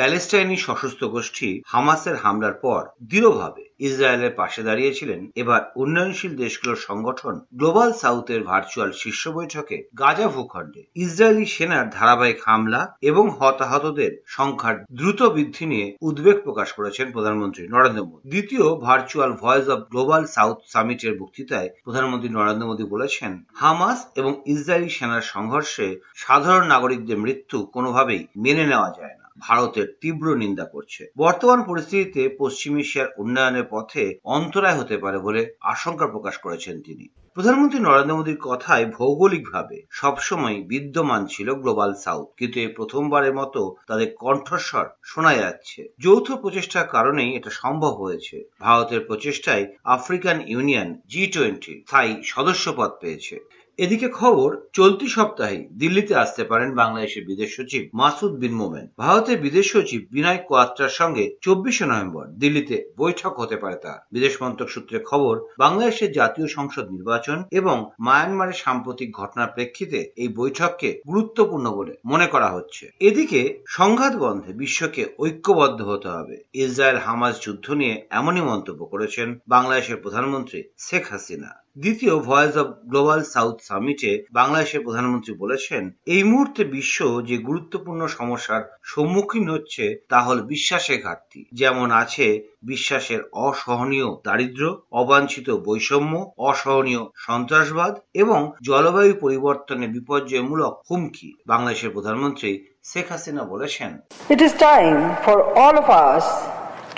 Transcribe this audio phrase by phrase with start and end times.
[0.00, 7.90] প্যালেস্টাইনি সশস্ত্র গোষ্ঠী হামাসের হামলার পর দৃঢ়ভাবে ইসরায়েলের পাশে দাঁড়িয়েছিলেন। এবার উন্নয়নশীল দেশগুলোর সংগঠন গ্লোবাল
[7.92, 15.64] সাউথের ভার্চুয়াল শীর্ষ বৈঠকে গাজা ভূখণ্ডে ইসরায়েলি সেনার ধারাবাহিক হামলা এবং হতাহতদের সংখ্যার দ্রুত বৃদ্ধি
[15.66, 21.68] নিয়ে উদ্বেগ প্রকাশ করেছেন প্রধানমন্ত্রী নরেন্দ্র মোদী। দ্বিতীয় virtual voice of global south সামিটের বক্তৃতায়
[21.84, 28.90] প্রধানমন্ত্রী নরেন্দ্র মোদী বলেছেন, হামাস এবং ইসরায়েলি সেনার সংঘর্ষে সাধারণ নাগরিকদের মৃত্যু কোনোভাবেই মেনে নেওয়া
[28.98, 34.04] যায় না। ভারতের তীব্র নিন্দা করছে। বর্তমান পরিস্থিতিতে পশ্চিম এশিয়ার উন্নয়নের পথে
[34.36, 41.22] অন্তরায় হতে পারে বলে আশঙ্কা প্রকাশ করেছেন তিনি। প্রধানমন্ত্রী নরেন্দ্র মোদীর কথায় ভৌগোলিকভাবে সবসময় বিদ্যমান
[41.26, 47.50] ছিল গ্লোবাল সাউথ, কিন্তু এই প্রথমবারের মতো তাদের কণ্ঠস্বর শোনা যাচ্ছে। যৌথ প্রচেষ্টার কারণেই এটা
[47.50, 49.64] সম্ভব হয়েছে। ভারতের প্রচেষ্টায়
[49.96, 53.36] আফ্রিকান ইউনিয়ন জি টোয়েন্টি স্থায়ী সদস্যপদ পেয়েছে।
[53.78, 59.72] এদিকে খবর, চলতি সপ্তাহে দিল্লিতে আসতে পারেন বাংলাদেশের বিদেশ সচিব মাসুদ বিন মোমেন। ভারতের বিদেশ
[59.72, 65.34] সচিব বিনয় কোয়াত্রার সঙ্গে চব্বিশে নভেম্বর দিল্লিতে বৈঠক হতে পারে তার। বিদেশ মন্ত্রক সূত্রে খবর,
[65.58, 72.48] বাংলাদেশের জাতীয় সংসদ নির্বাচন এবং মায়ানমারের সাম্প্রতিক ঘটনার প্রেক্ষিতে এই বৈঠককে গুরুত্বপূর্ণ বলে মনে করা
[72.48, 79.28] হচ্ছে। এদিকে সংঘাত বন্ধে বিশ্বকে ঐক্যবদ্ধ হতে হবে। ইসরায়েল হামাজ যুদ্ধ নিয়ে এমনই মন্তব্য করেছেন
[79.48, 86.64] বাংলাদেশের প্রধানমন্ত্রী শেখ হাসিনা। দ্বিতীয় ভয়েস অব গ্লোবাল সাউথ সামিটে বাংলাদেশের প্রধানমন্ত্রী বলেছেন, এই মুহূর্তে
[86.64, 92.26] বিশ্ব যে গুরুত্বপূর্ণ সমস্যার সম্মুখীন হচ্ছে তা হল বিশ্বাসের ঘাটতি। যেমন আছে
[92.62, 103.06] বিশ্বাসের অসহনীয় দারিদ্র অবাঞ্ছিত বৈষম্য, অসহনীয় সন্ত্রাসবাদ এবং জলবায়ু পরিবর্তনের বিপর্যয়মূলক হুমকি। বাংলাদেশের প্রধানমন্ত্রী শেখ
[103.12, 103.90] হাসিনা বলেছেন,
[104.30, 106.24] It is time for all of us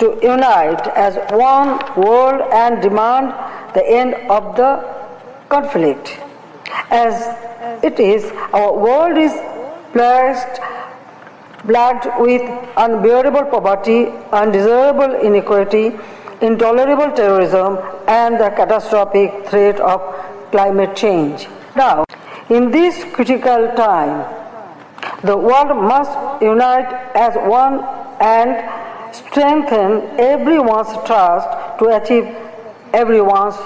[0.01, 1.13] to unite as
[1.53, 1.69] one
[2.03, 3.27] world and demand
[3.73, 4.71] the end of the
[5.49, 6.19] conflict.
[6.89, 7.13] As
[7.83, 9.33] it is, our world is
[9.93, 10.61] blessed,
[11.65, 12.41] plagued with
[12.77, 15.91] unbearable poverty, undesirable inequality,
[16.41, 20.01] intolerable terrorism, and the catastrophic threat of
[20.51, 21.47] climate change.
[21.75, 22.05] Now,
[22.49, 24.25] in this critical time,
[25.23, 27.83] the world must unite as one
[28.19, 31.47] and strengthen everyone's trust
[31.79, 32.25] to achieve
[33.01, 33.57] everyone's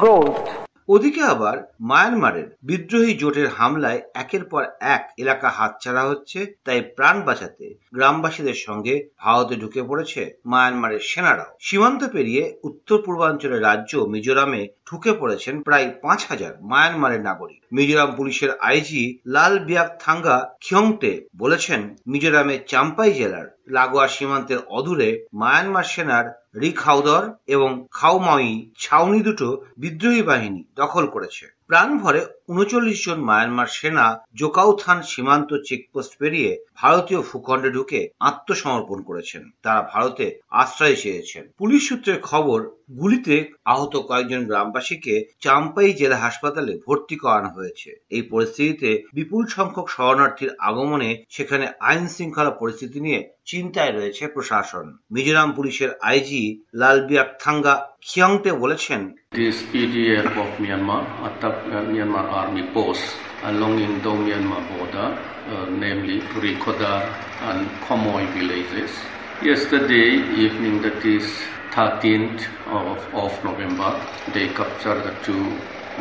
[0.00, 0.40] growth.
[0.88, 1.56] ওদিকে আবার
[1.90, 8.94] মায়ানমারের বিদ্রোহী জোটের হামলায় একের পর এক এলাকা হাতছাড়া হচ্ছে, তাই প্রাণ বাঁচাতে গ্রামবাসীদের সঙ্গে
[9.20, 16.20] ভারতে ঢুকে পড়েছে মায়ানমারের সেনারাও সীমান্ত পেরিয়ে উত্তর পূর্বাঞ্চলের রাজ্য মিজোরামে ঢুকে পড়েছেন প্রায় পাঁচ
[16.30, 23.46] হাজার মায়ানমারের নাগরিক মিজোরাম পুলিশের আইজি লাল বিয়াক থাঙ্গা খিয়ংটে বলেছেন, মিজোরামের চাম্পাই জেলার
[23.76, 29.48] লাগোয়া সীমান্তের অদূরে মায়ানমার সেনার রিখাউদর এবং খাউমাই ছাউনি দুটো
[29.78, 37.20] বিদ্রোহী বাহিনী দখল করেছে। প্রাণ ভরে উনচল্লিশ জন মায়ানমার সেনা জোকাউথান সীমান্ত চেকপোস্ট পেরিয়ে ভারতীয়
[37.22, 42.58] ভূখণ্ডে ঢুকে আত্মসমর্পণ করেছেন। তারা ভারতে আশ্রয় চেয়েছেন। পুলিশ সূত্রের খবর,
[42.96, 50.50] গুলিতে আহত কয়েকজন গ্রামবাসীকে চাম্পাই জেলা হাসপাতালে ভর্তি করানো হয়েছে। এই পরিস্থিতিতে বিপুল সংখ্যক শরণার্থীর
[50.58, 56.37] আগমনে সেখানে আইন শৃঙ্খলা পরিস্থিতি নিয়ে চিন্তায় রয়েছে প্রশাসন। মিজোরাম পুলিশের IG
[56.81, 57.73] লালবিয়াক থাঙ্গা
[58.07, 59.01] খিয়ংটে বলেছেন
[59.39, 63.09] This PDF of Myanmar attacked uh, Myanmar army posts
[63.49, 65.07] along in the Myanmar border,
[65.53, 67.01] uh, namely Rikodar
[67.49, 68.91] and Komoy villages.
[69.51, 70.09] Yesterday
[70.43, 71.25] evening, that is
[71.75, 72.41] 13th
[72.79, 73.91] of, of November,
[74.33, 75.43] they captured the two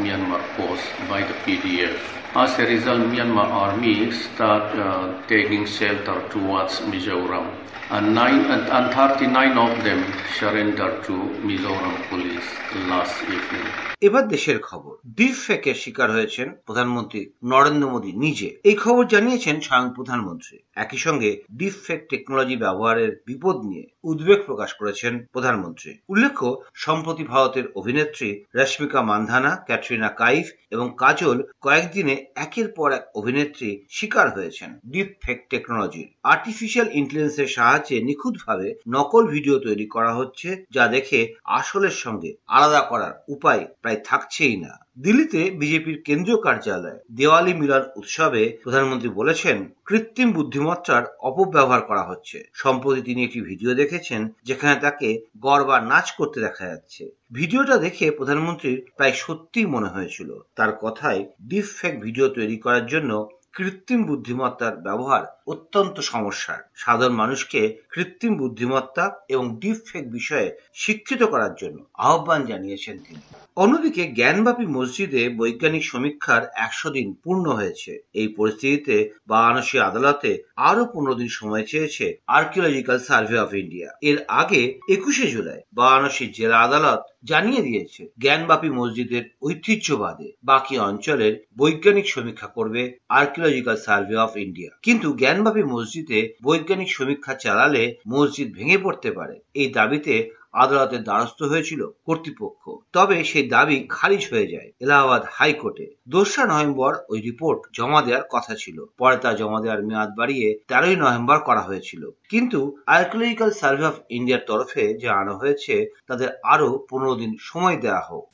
[0.03, 2.01] Myanmar posts by the PDF.
[2.36, 7.46] As a result, Myanmar army start uh, taking shelter towards Mizoram,
[7.90, 10.02] and nine and, and 39 of them
[10.40, 11.16] surrendered to
[11.48, 12.50] Mizoram police
[12.90, 13.68] last evening.
[14.02, 19.94] এবার দেশের খবর। Deep ফেকের শিকার হয়েছেন প্রধানমন্ত্রী নরেন্দ্র মোদী নিজে। এই খবর জানিয়েছেন স্বয়ং
[19.96, 27.24] প্রধানমন্ত্রী। একই সঙ্গে ডিপ ফেক টেকনোলজি ব্যবহারের বিপদ নিয়ে উদ্বেগ প্রকাশ করেছেন প্রধানমন্ত্রী। উল্লেখ্য সম্প্রতি
[27.24, 34.70] ভারতের অভিনেত্রী রশ্মিকা মান্ধানা ক্যাটরিনা কাইফ এবং কাজল কয়েকদিনে একের পর এক অভিনেত্রী শিকার হয়েছেন
[34.86, 41.96] ডিপ ফেক টেকনোলজির। আর্টিফিশিয়াল ইন্টেলিজেন্সের সাহায্যে নিখুঁতভাবে নকল ভিডিও তৈরি করা হচ্ছে, যা দেখে আসলের
[42.04, 49.10] সঙ্গে আলাদা করার উপায় প্রায় থাকছেই না। দিল্লিতে বিজেপির কেন্দ্রীয় কার্যালয়ে দেওয়ালি মিলন উৎসবে প্রধানমন্ত্রী
[49.10, 56.12] বলেছেন, কৃত্রিম বুদ্ধিমত্তার অপব্যবহার করা হচ্ছে। সম্প্রতি তিনি একটি ভিডিও দেখেছেন, যেখানে তাকে গরবা নাচ
[56.12, 62.28] করতে দেখা যাচ্ছে। ভিডিওটা দেখে প্রধানমন্ত্রীর প্রায় সত্যি মনে হয়েছিল। তার কথায় ডিপ ফেক ভিডিও
[62.28, 63.12] তৈরি করার জন্য
[63.58, 71.56] কৃত্রিম বুদ্ধিমত্তার ব্যবহার অত্যন্ত সমস্যার। সাধারণ মানুষকে কৃত্রিম বুদ্ধিমত্তা এবং ডিপ ফেক বিষয়ে শিক্ষিত করার
[71.56, 73.22] জন্য আহ্বান জানিয়েছেন তিনি।
[73.56, 78.96] অন্যদিকে জ্ঞানব্যাপী মসজিদে বৈজ্ঞানিক সমীক্ষার একশো দিন পূর্ণ হয়েছে। এই পরিস্থিতিতে
[79.28, 85.62] বারাণসী আদালতে আরও পনেরো দিন সময় চেয়েছে আর্কিওলজিক্যাল সার্ভে অফ ইন্ডিয়া এর আগে একুশে জুলাই
[85.74, 94.16] বারাণসী জেলা আদালত জানিয়ে দিয়েছে, জ্ঞানব্যাপী মসজিদের ঐতিহ্যবাদে বাকি অঞ্চলের বৈজ্ঞানিক সমীক্ষা করবে আর্কিওলজিক্যাল সার্ভে
[94.16, 100.14] অফ ইন্ডিয়া কিন্তু জ্ঞানব্যাপী মসজিদে বৈজ্ঞানিক সমীক্ষা চালালে মসজিদ ভেঙে পড়তে পারে। এই দাবিতে
[100.58, 102.64] আদালতের দ্বারস্থ হয়েছিল কর্তৃপক্ষ।
[102.94, 108.54] তবে সেই দাবি খারিজ হয়ে যায় এলাহাবাদ হাইকোর্টে। দোসরা নভেম্বর ওই রিপোর্ট জমা দেওয়ার কথা
[108.56, 113.98] ছিল। পরে তা জমা দেওয়ার মেয়াদ বাড়িয়ে তেরোই নভেম্বর করা হয়েছিল। কিন্তু আর্কিওলজিক্যাল সার্ভে অফ
[114.10, 115.76] ইন্ডিয়ার তরফে জানানো হয়েছে,
[116.08, 118.26] তাদের আরও পনেরো দিন সময় দেওয়া হোক।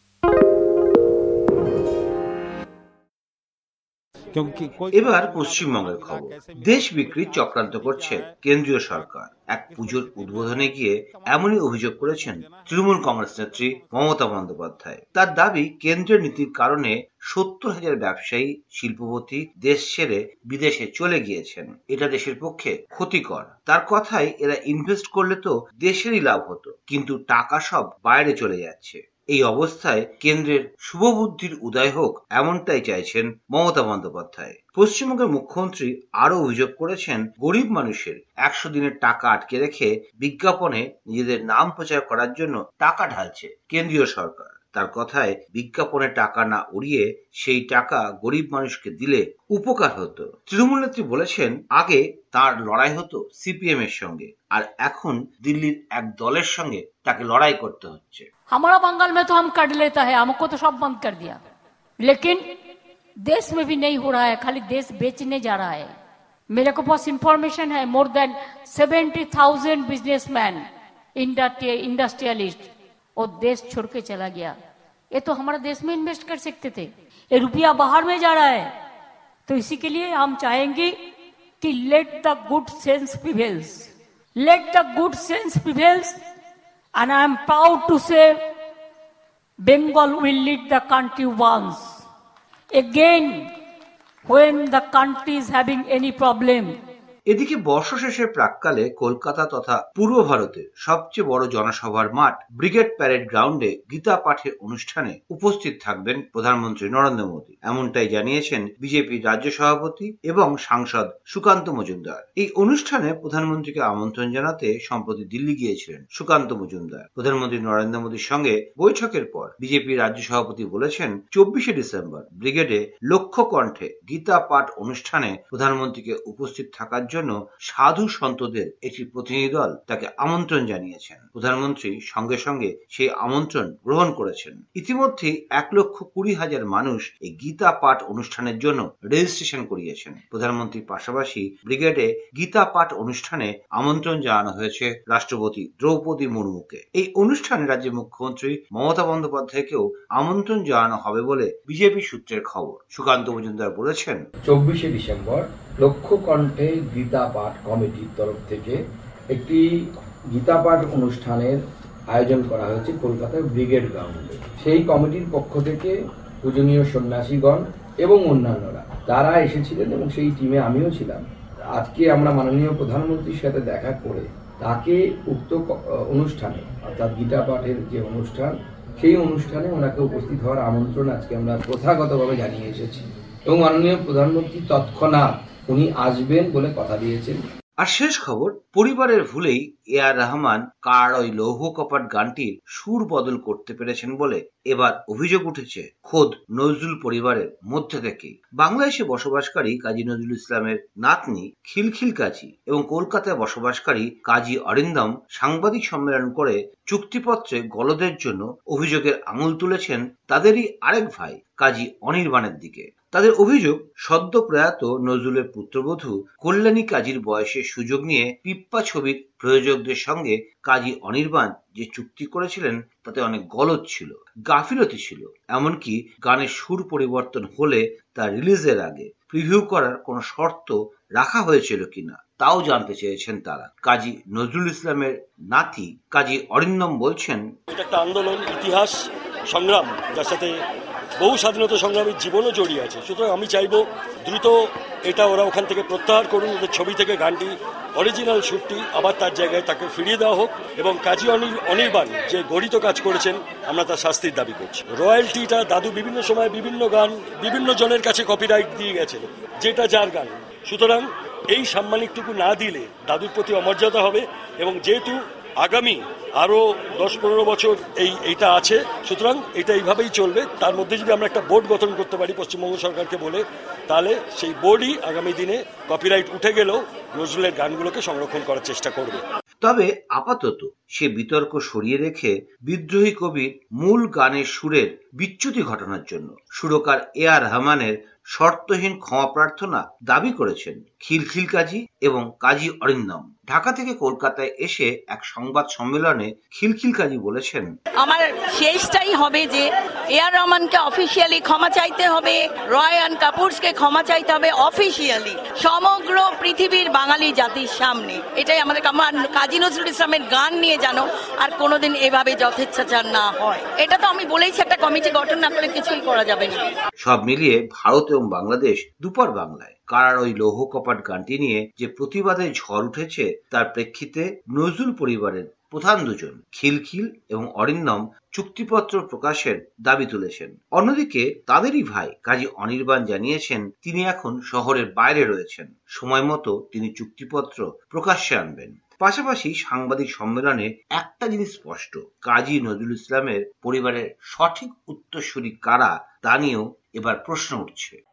[4.93, 6.29] এবার পশ্চিমবঙ্গের খবর।
[6.63, 10.95] দেশ বিক্রির চক্রান্ত করছে কেন্দ্রীয় সরকার। এক পুজোর উদ্বোধনে গিয়ে
[11.25, 12.35] এমনই অভিযোগ করেছেন
[12.67, 16.91] তৃণমূল কংগ্রেস নেত্রী মমতা বন্দ্যোপাধ্যায়। তার দাবি, কেন্দ্রীয় নীতির কারণে
[17.21, 24.29] সত্তর হাজার ব্যবসায়ী, শিল্পপতি দেশ ছেড়ে বিদেশে চলে গিয়েছেন। এটা দেশের পক্ষে ক্ষতিকর। তার কথায়
[24.39, 30.05] এরা ইনভেস্ট করলে তো দেশেরই লাভ হতো, কিন্তু টাকা সব বাইরে চলে যাচ্ছে। এই অবস্থায়
[30.19, 38.21] কেন্দ্রের শুভবুদ্ধির উদয় হোক এমনটাই চাইছেন মমতা বন্দ্যোপাধ্যায়। পশ্চিমবঙ্গের মুখ্যমন্ত্রী আরও অভিযোগ করেছেন, গরিব মানুষের
[38.35, 44.62] একশো দিনের টাকা আটকে রেখে বিজ্ঞাপনে নিজেদের নাম প্রচার করার জন্য টাকা ঢালছে কেন্দ্রীয় সরকার।
[44.74, 49.20] তার কথায় বিজ্ঞাপনে টাকা না উড়িয়ে সেই টাকা গরিব মানুষকে দিলে
[49.56, 51.50] উপকার হতো তৃণমূল নেত্রী বলেছেন
[51.80, 52.00] আগে
[52.34, 55.14] তার লড়াই হতো সিপিএম এর সঙ্গে আর এখন
[55.44, 60.02] দিল্লির এক দলের সঙ্গে তাকে লড়াই করতে হচ্ছে हमारा बंगाल में तो हम कर लेता
[60.02, 61.34] है हमको तो सब बंद कर दिया
[62.00, 62.36] लेकिन
[63.16, 65.88] देश में भी नहीं हो रहा है खाली देश बेचने जा रहा है
[66.50, 68.30] मेरे को पास इंफॉर्मेशन है more than
[68.68, 70.54] seventy thousand businessman
[71.16, 72.62] industrialist
[73.17, 74.55] और देश छोड़ के चला गया।
[75.11, 76.83] ये तो हमारा देश में इन्वेस्ट कर सकते थे।
[77.31, 78.71] ये रुपया बाहर में जा रहा है।
[79.47, 80.89] तो इसी के लिए हम चाहेंगे
[81.63, 83.71] कि let the good sense prevails
[84.35, 86.13] let the good sense prevails
[86.93, 88.31] and I am proud to say
[89.59, 91.83] Bengal will lead the country once
[92.71, 93.29] again
[94.27, 96.73] when the country is having any problem
[97.27, 103.71] এদিকে বর্ষ শেষের প্রাককালে কলকাতা তথা পূর্ব ভারতের সবচেয়ে বড় জনসভার মাঠ ব্রিগেড প্যারেড গ্রাউন্ডে
[103.91, 111.07] গীতা পাঠের অনুষ্ঠানে উপস্থিত থাকবেন প্রধানমন্ত্রী নরেন্দ্র মোদী। এমনটাই জানিয়েছেন বিজেপির রাজ্য সভাপতি এবং সাংসদ
[111.25, 118.27] সুকান্ত মজুমদার। এই অনুষ্ঠানে প্রধানমন্ত্রীকে আমন্ত্রণ জানাতে সম্প্রতি দিল্লি গিয়েছিলেন সুকান্ত মজুমদার। প্রধানমন্ত্রী নরেন্দ্র মোদীর
[118.31, 125.29] সঙ্গে বৈঠকের পর বিজেপির রাজ্য সভাপতি বলেছেন, চব্বিশে ডিসেম্বর ব্রিগেডে লক্ষ্য কণ্ঠে গীতা পাঠ অনুষ্ঠানে
[125.49, 127.31] প্রধানমন্ত্রীকে উপস্থিত থাকার জন্য
[127.69, 134.53] সাধু সন্তদের একটি প্রতিনিধি দল তাকে আমন্ত্রণ জানিয়েছেন। প্রধানমন্ত্রী সঙ্গে সঙ্গে সেই আমন্ত্রণ গ্রহণ করেছেন।
[134.75, 138.81] ইতিমধ্যে এক লক্ষ কুড়ি হাজার মানুষ এই গীতা পাঠ অনুষ্ঠানের জন্য
[139.13, 142.07] রেজিস্ট্রেশন করিয়েছেন। প্রধানমন্ত্রীর পাশাপাশি ব্রিগেডে
[142.37, 143.47] গীতা পাঠ অনুষ্ঠানে
[143.79, 149.83] আমন্ত্রণ জানানো হয়েছে রাষ্ট্রপতি দ্রৌপদী মুর্মুকে। এই অনুষ্ঠানে রাজ্যের মুখ্যমন্ত্রী মমতা বন্দ্যোপাধ্যায়কেও
[150.19, 154.17] আমন্ত্রণ জানানো হবে বলে বিজেপি সূত্রের খবর। সুকান্ত মজুমদার বলেছেন,
[154.47, 155.41] চব্বিশে ডিসেম্বর
[155.79, 156.67] লক্ষ্য কণ্ঠে
[157.03, 158.73] গীতা পাঠ কমিটির তরফ থেকে
[159.29, 159.59] একটি
[160.33, 161.57] গীতা পাঠ অনুষ্ঠানের
[162.13, 165.91] আয়োজন করা হয়েছে কলকাতার ব্রিগেড গ্রাউন্ডে। সেই কমিটির পক্ষ থেকে
[166.41, 167.59] পূজনীয় সন্ন্যাসীগণ
[167.97, 171.21] এবং অন্যান্যরা, তারা এসেছিলেন এবং সেই টিমে আমিও ছিলাম।
[171.77, 174.23] আজকে আমরা মাননীয় প্রধানমন্ত্রীর সাথে দেখা করে
[174.63, 174.95] তাকে
[175.33, 175.51] উক্ত
[176.13, 178.51] অনুষ্ঠানে, অর্থাৎ গীতা পাঠের যে অনুষ্ঠান,
[178.99, 183.01] সেই অনুষ্ঠানে ওনাকে উপস্থিত হওয়ার আমন্ত্রণ আজকে আমরা প্রথাগতভাবে জানিয়ে এসেছি।
[183.45, 185.33] এবং মাননীয় প্রধানমন্ত্রী তৎক্ষণাৎ
[185.67, 187.37] উনি আসবেন বলে কথা দিয়েছেন।
[187.77, 193.35] আর শেষ খবর পরিবারের ভুলেই এ আর রহমান কার ওই লৌহ কপাট গানটির সুর বদল
[193.37, 200.37] করতে পেরেছেন বলে এবার অভিযোগ উঠেছে খোদ নজরুল পরিবারের মধ্যে থেকেই বাংলাদেশে বসবাসকারী কাজী নজরুল
[200.37, 208.41] ইসলামের নাতনি খিলখিল কাজী এবং কলকাতায় বসবাসকারী কাজী অরিন্দম সাংবাদিক সম্মেলন করে চুক্তিপত্রে গলদের জন্য
[208.67, 216.11] অভিযোগের আঙুল তুলেছেন তাদেরই আরেক ভাই কাজী অনির্বাণের দিকে। তাদের অভিযোগ, সদ্য প্রয়াত নজরুলের পুত্রবধূ
[216.37, 223.19] কল্যাণী কাজীর বয়সের সুযোগ নিয়ে পিপ্পা ছবির প্রযোজকদের সঙ্গে কাজী অনির্বাণ যে চুক্তি করেছিলেন, তাতে
[223.21, 224.11] অনেক গলদ ছিল,
[224.49, 225.21] গাফিলতি ছিল।
[225.57, 225.93] এমনকি
[226.25, 227.81] গানের সুর পরিবর্তন হলে
[228.15, 230.69] তা রিলিজের আগে প্রিভিউ করার কোনো শর্ত
[231.17, 235.13] রাখা হয়েছিল কিনা, তাও জানতে চেয়েছেন তারা। কাজী নজরুল ইসলামের
[235.53, 237.39] নাতি কাজী অরিন্দম বলছেন,
[237.71, 238.91] এটা একটা আন্দোলন, ইতিহাস,
[239.53, 239.85] সংগ্রাম,
[240.15, 240.47] যার সাথে
[241.21, 243.73] বহু স্বাধীনতা সংগ্রামীর জীবনও জড়িয়ে আছে। সুতরাং আমি চাইব
[244.25, 244.47] দ্রুত
[245.09, 247.49] এটা ওরা ওখান থেকে প্রত্যাহার করুন, ওদের ছবি থেকে গানটি
[247.99, 250.49] অরিজিনাল শ্যুটটি আবার তার জায়গায় তাকে ফিরিয়ে দেওয়া হোক
[250.81, 253.35] এবং কাজী অনিল, অনির্বাণ যে গড়িত কাজ করেছেন,
[253.69, 257.09] আমরা তার শাস্তির দাবি করছি। রয়্যালটিটা দাদু বিভিন্ন সময় বিভিন্ন গান,
[257.45, 259.21] বিভিন্ন জনের কাছে কপিরাইট দিয়ে গেছেন
[259.63, 260.27] যেটা যার গান।
[260.69, 261.01] সুতরাং
[261.55, 264.21] এই সাম্মানিকটুকু না দিলে দাদুর প্রতি অমর্যাদা হবে
[264.63, 265.13] এবং যেহেতু
[265.55, 266.01] আগামী
[266.33, 271.25] আরও দশ পনেরো বছর এই এইটা আছে। সুতরাং এটা এইভাবেই চলবে। তার মধ্যে যদি আমরা
[271.27, 273.43] একটা বোর্ড গঠন করতে পারি পশ্চিমবঙ্গ সরকারকে বলে,
[273.87, 276.85] তাহলে সেই বোর্ডই আগামী দিনে কপিরাইট উঠে গেলেও
[277.17, 279.17] নজরুলের গানগুলোকে সংরক্ষণ করার চেষ্টা করবে।
[279.61, 286.99] তবে আপাতত সে বিতর্ক সরিয়ে রেখে বিদ্রোহী কবির মূল গানের সুরের বিচ্যুতি ঘটানোর জন্য সুরকার
[287.15, 293.93] এ আর রহমানের শর্তহীন ক্ষমা প্রার্থনা দাবি করেছেন খিলখিল কাজী এবং কাজী অরিন্দম। ঢাকা থেকে
[294.03, 297.63] কলকাতায় এসে এক সংবাদ সম্মেলনে খিলখিল কাজী বলেছেন।
[298.03, 298.21] আমার
[298.59, 299.63] শেষটাই হবে যে
[300.15, 302.35] এ আর রহমানকে অফিসিয়ালি ক্ষমা চাইতে হবে
[302.75, 305.35] রয়ান কাপুরসকে ক্ষমা চাইতে হবে অফিসিয়ালি
[305.65, 311.03] সমগ্র পৃথিবীর বাঙালি জাতির সামনে। এটাই আমাদের আমার কাজী নজরুল ইসলামের গান নিয়ে জানো
[311.43, 315.69] আর কোনোদিন এভাবে যথেচ্ছাচার না হয়। এটা তো আমি বলেইছি একটা কমিটি গঠন না করলে
[315.75, 316.57] কিছুই করা যাবে না।
[317.03, 322.53] সব মিলিয়ে ভারত এবং বাংলাদেশ দুপার বাংলায়। কারার ওই লৌহ কপাট গানটি নিয়ে যে প্রতিবাদের
[322.53, 330.57] ঝড় উঠেছে, তার প্রেক্ষিতে নজরুল পরিবারের প্রধান দুজন, খিলখিল এবং অরিন্দম চুক্তিপত্র প্রকাশের দাবি তুলেছেন।
[330.71, 337.71] অন্যদিকে তাদেরই ভাই কাজী অনির্বাণ জানিয়েছেন, তিনি এখন শহরের বাইরে রয়েছেন। সময় মতো তিনি চুক্তিপত্র
[337.89, 345.91] প্রকাশ্যে আনবেন। পাশাপাশি সাংবাদিক সম্মেলনে একটা জিনিস স্পষ্ট, কাজী নজরুল ইসলামের পরিবারের সঠিক উত্তরসূরি কারা
[346.21, 348.12] তা নিয়েও এবার প্রশ্ন উঠছে।